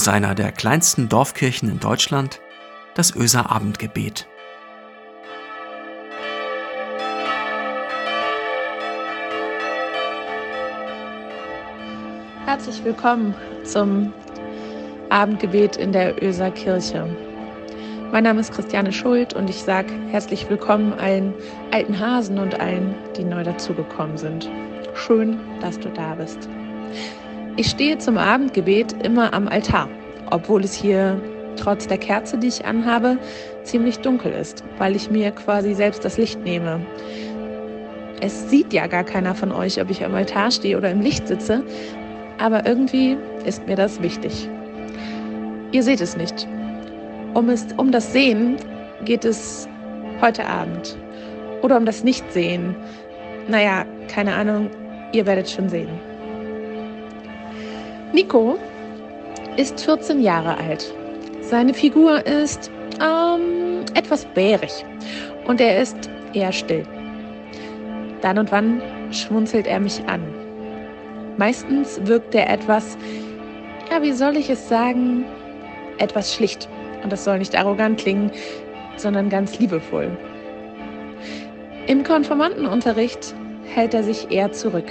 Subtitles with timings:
[0.00, 2.40] aus einer der kleinsten Dorfkirchen in Deutschland,
[2.94, 4.26] das Öser Abendgebet.
[12.46, 14.14] Herzlich willkommen zum
[15.10, 17.14] Abendgebet in der Öser Kirche.
[18.10, 21.34] Mein Name ist Christiane Schuld und ich sage herzlich willkommen allen
[21.72, 24.48] alten Hasen und allen, die neu dazugekommen sind.
[24.94, 26.48] Schön, dass du da bist.
[27.56, 29.88] Ich stehe zum Abendgebet immer am Altar,
[30.30, 31.20] obwohl es hier
[31.56, 33.18] trotz der Kerze, die ich anhabe,
[33.64, 36.80] ziemlich dunkel ist, weil ich mir quasi selbst das Licht nehme.
[38.20, 41.26] Es sieht ja gar keiner von euch, ob ich am Altar stehe oder im Licht
[41.26, 41.62] sitze,
[42.38, 44.48] aber irgendwie ist mir das wichtig.
[45.72, 46.46] Ihr seht es nicht.
[47.34, 48.56] Um, es, um das Sehen
[49.04, 49.68] geht es
[50.20, 50.96] heute Abend.
[51.62, 52.74] Oder um das Nichtsehen.
[53.48, 54.70] Naja, keine Ahnung,
[55.12, 56.09] ihr werdet schon sehen.
[58.12, 58.58] Nico
[59.56, 60.92] ist 14 Jahre alt.
[61.42, 62.68] Seine Figur ist
[63.00, 64.84] ähm, etwas bärig
[65.46, 66.84] und er ist eher still.
[68.20, 70.22] Dann und wann schmunzelt er mich an.
[71.36, 72.98] Meistens wirkt er etwas,
[73.90, 75.24] ja, wie soll ich es sagen,
[75.98, 76.68] etwas schlicht.
[77.04, 78.32] Und das soll nicht arrogant klingen,
[78.96, 80.10] sondern ganz liebevoll.
[81.86, 83.34] Im Konformantenunterricht
[83.72, 84.86] hält er sich eher zurück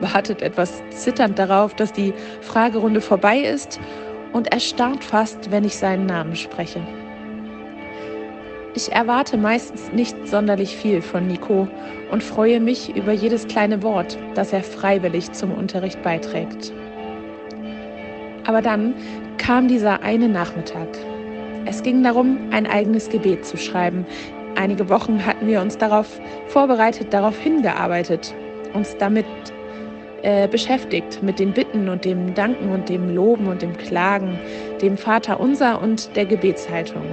[0.00, 3.80] wartet etwas zitternd darauf, dass die Fragerunde vorbei ist
[4.32, 6.80] und erstarrt fast, wenn ich seinen Namen spreche.
[8.76, 11.68] Ich erwarte meistens nicht sonderlich viel von Nico
[12.10, 16.72] und freue mich über jedes kleine Wort, das er freiwillig zum Unterricht beiträgt.
[18.46, 18.94] Aber dann
[19.38, 20.88] kam dieser eine Nachmittag.
[21.66, 24.04] Es ging darum, ein eigenes Gebet zu schreiben.
[24.56, 28.34] Einige Wochen hatten wir uns darauf vorbereitet, darauf hingearbeitet,
[28.74, 29.26] uns damit
[30.24, 34.38] äh, beschäftigt mit den Bitten und dem Danken und dem Loben und dem Klagen,
[34.80, 37.04] dem Vater unser und der Gebetshaltung.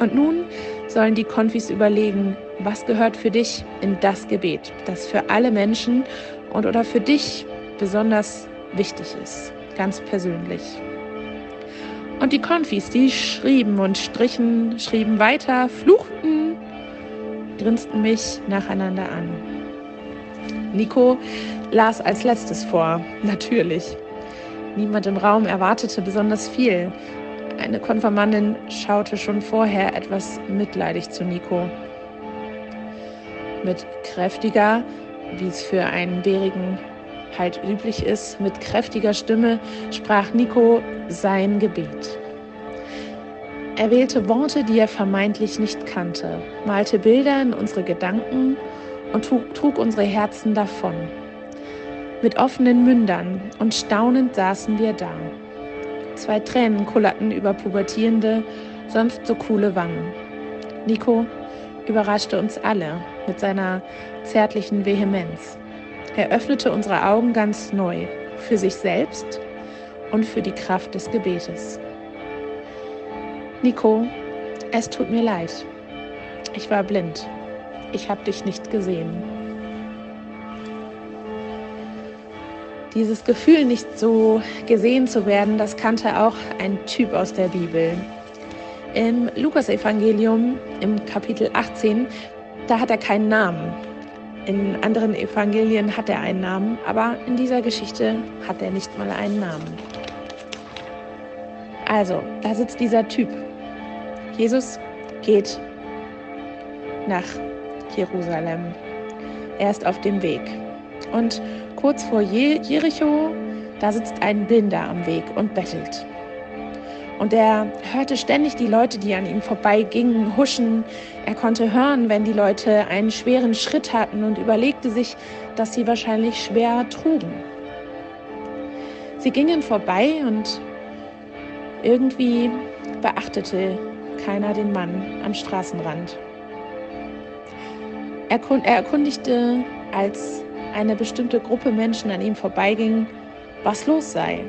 [0.00, 0.44] Und nun
[0.88, 6.04] sollen die Konfis überlegen, was gehört für dich in das Gebet, das für alle Menschen
[6.52, 7.46] und oder für dich
[7.78, 10.62] besonders wichtig ist, ganz persönlich.
[12.20, 16.56] Und die Konfis, die schrieben und strichen, schrieben weiter, fluchten,
[17.58, 19.55] grinsten mich nacheinander an.
[20.76, 21.16] Nico
[21.72, 23.96] las als letztes vor, natürlich.
[24.76, 26.92] Niemand im Raum erwartete besonders viel.
[27.58, 31.68] Eine Konfirmandin schaute schon vorher etwas mitleidig zu Nico.
[33.64, 34.84] Mit kräftiger,
[35.38, 36.78] wie es für einen Bärigen
[37.38, 39.58] halt üblich ist, mit kräftiger Stimme
[39.90, 42.18] sprach Nico sein Gebet.
[43.76, 48.56] Er wählte Worte, die er vermeintlich nicht kannte, malte Bilder in unsere Gedanken
[49.12, 50.94] und trug, unsere Herzen davon.
[52.22, 55.10] Mit offenen Mündern und staunend saßen wir da.
[56.14, 58.42] Zwei Tränen kullerten über pubertierende,
[58.88, 60.12] sonst so coole Wangen.
[60.86, 61.26] Nico
[61.86, 63.82] überraschte uns alle mit seiner
[64.24, 65.58] zärtlichen Vehemenz.
[66.16, 68.06] Er öffnete unsere Augen ganz neu
[68.38, 69.40] für sich selbst
[70.10, 71.78] und für die Kraft des Gebetes.
[73.62, 74.06] Nico,
[74.72, 75.64] es tut mir leid.
[76.54, 77.28] Ich war blind.
[77.92, 79.22] Ich habe dich nicht gesehen.
[82.94, 87.92] Dieses Gefühl, nicht so gesehen zu werden, das kannte auch ein Typ aus der Bibel.
[88.94, 92.06] Im Lukasevangelium im Kapitel 18,
[92.66, 93.74] da hat er keinen Namen.
[94.46, 98.16] In anderen Evangelien hat er einen Namen, aber in dieser Geschichte
[98.48, 99.76] hat er nicht mal einen Namen.
[101.88, 103.28] Also, da sitzt dieser Typ.
[104.38, 104.78] Jesus
[105.22, 105.60] geht
[107.08, 107.24] nach
[107.96, 108.74] Jerusalem.
[109.58, 110.42] Er ist auf dem Weg.
[111.12, 111.40] Und
[111.76, 113.30] kurz vor Jericho,
[113.80, 116.06] da sitzt ein Blinder am Weg und bettelt.
[117.18, 120.84] Und er hörte ständig die Leute, die an ihm vorbeigingen, huschen.
[121.24, 125.16] Er konnte hören, wenn die Leute einen schweren Schritt hatten und überlegte sich,
[125.56, 127.32] dass sie wahrscheinlich schwer trugen.
[129.18, 130.60] Sie gingen vorbei und
[131.82, 132.50] irgendwie
[133.00, 133.78] beachtete
[134.24, 136.18] keiner den Mann am Straßenrand.
[138.28, 140.42] Er, erkundigte, als
[140.74, 143.06] eine bestimmte Gruppe Menschen an ihm vorbeiging,
[143.62, 144.44] was los sei.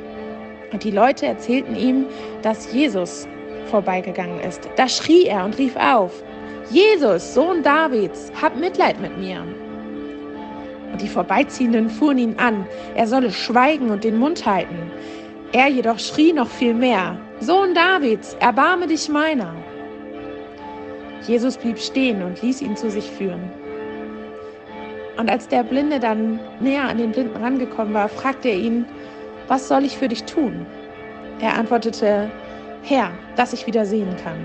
[0.71, 2.06] Und die Leute erzählten ihm,
[2.41, 3.27] dass Jesus
[3.68, 4.68] vorbeigegangen ist.
[4.75, 6.24] Da schrie er und rief auf,
[6.69, 9.44] Jesus, Sohn Davids, hab Mitleid mit mir.
[10.91, 12.65] Und die Vorbeiziehenden fuhren ihn an,
[12.95, 14.91] er solle schweigen und den Mund halten.
[15.53, 19.53] Er jedoch schrie noch viel mehr, Sohn Davids, erbarme dich meiner.
[21.25, 23.51] Jesus blieb stehen und ließ ihn zu sich führen.
[25.18, 28.86] Und als der Blinde dann näher an den Blinden rangekommen war, fragte er ihn,
[29.48, 30.66] was soll ich für dich tun?
[31.40, 32.30] Er antwortete,
[32.84, 34.38] Herr, dass ich wieder sehen kann.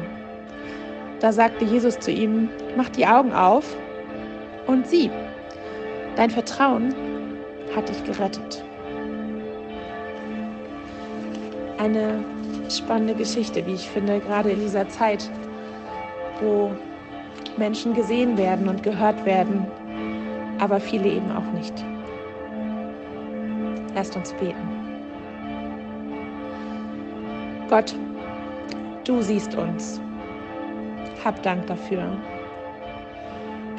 [1.21, 3.77] Da sagte Jesus zu ihm, mach die Augen auf
[4.67, 5.11] und sieh,
[6.17, 6.95] dein Vertrauen
[7.77, 8.65] hat dich gerettet.
[11.79, 12.25] Eine
[12.69, 15.31] spannende Geschichte, wie ich finde, gerade in dieser Zeit,
[16.41, 16.71] wo
[17.57, 19.67] Menschen gesehen werden und gehört werden,
[20.63, 21.75] aber viele eben auch nicht.
[23.97, 24.69] Lasst uns beten.
[27.69, 27.97] Gott,
[29.05, 30.01] du siehst uns.
[31.25, 32.05] Hab Dank dafür.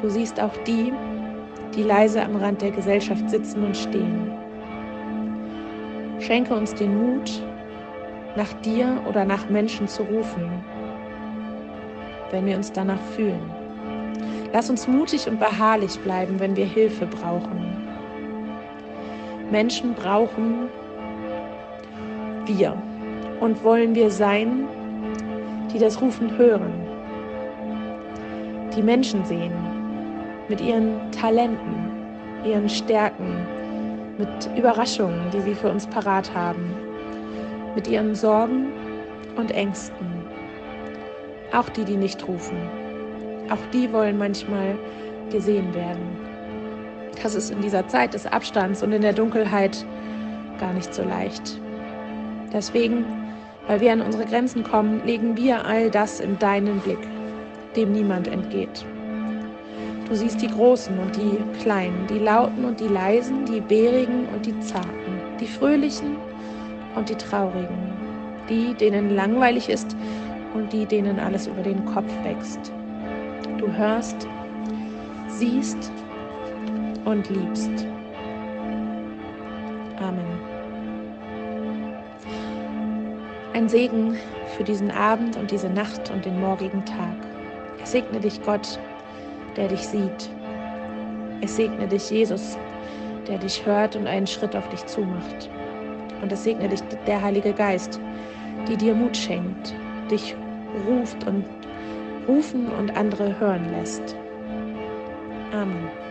[0.02, 0.92] Du siehst auch die,
[1.74, 4.30] die leise am Rand der Gesellschaft sitzen und stehen.
[6.20, 7.42] Schenke uns den Mut,
[8.36, 10.50] nach dir oder nach Menschen zu rufen,
[12.30, 13.63] wenn wir uns danach fühlen.
[14.54, 17.76] Lass uns mutig und beharrlich bleiben, wenn wir Hilfe brauchen.
[19.50, 20.68] Menschen brauchen
[22.46, 22.80] wir
[23.40, 24.68] und wollen wir sein,
[25.72, 26.72] die das Rufen hören,
[28.76, 29.52] die Menschen sehen
[30.48, 31.90] mit ihren Talenten,
[32.44, 33.44] ihren Stärken,
[34.18, 36.76] mit Überraschungen, die sie für uns parat haben
[37.74, 38.68] mit ihren Sorgen
[39.34, 40.06] und Ängsten.
[41.52, 42.83] Auch die, die nicht rufen.
[43.50, 44.78] Auch die wollen manchmal
[45.30, 46.02] gesehen werden.
[47.22, 49.84] Das ist in dieser Zeit des Abstands und in der Dunkelheit
[50.58, 51.60] gar nicht so leicht.
[52.52, 53.04] Deswegen,
[53.66, 56.98] weil wir an unsere Grenzen kommen, legen wir all das in deinen Blick,
[57.76, 58.84] dem niemand entgeht.
[60.08, 64.44] Du siehst die Großen und die Kleinen, die Lauten und die Leisen, die Bärigen und
[64.44, 66.16] die Zarten, die Fröhlichen
[66.94, 67.92] und die Traurigen,
[68.48, 69.96] die, denen langweilig ist
[70.52, 72.70] und die, denen alles über den Kopf wächst.
[73.64, 74.28] Du hörst,
[75.26, 75.90] siehst
[77.06, 77.86] und liebst.
[79.98, 80.38] Amen.
[83.54, 84.18] Ein Segen
[84.54, 87.16] für diesen Abend und diese Nacht und den morgigen Tag.
[87.82, 88.78] Es segne dich Gott,
[89.56, 90.28] der dich sieht.
[91.40, 92.58] Es segne dich Jesus,
[93.26, 95.48] der dich hört und einen Schritt auf dich zumacht.
[96.20, 97.98] Und es segne dich der Heilige Geist,
[98.68, 99.72] die dir Mut schenkt,
[100.10, 100.36] dich
[100.86, 101.46] ruft und
[102.26, 104.16] rufen und andere hören lässt.
[105.52, 106.03] Amen.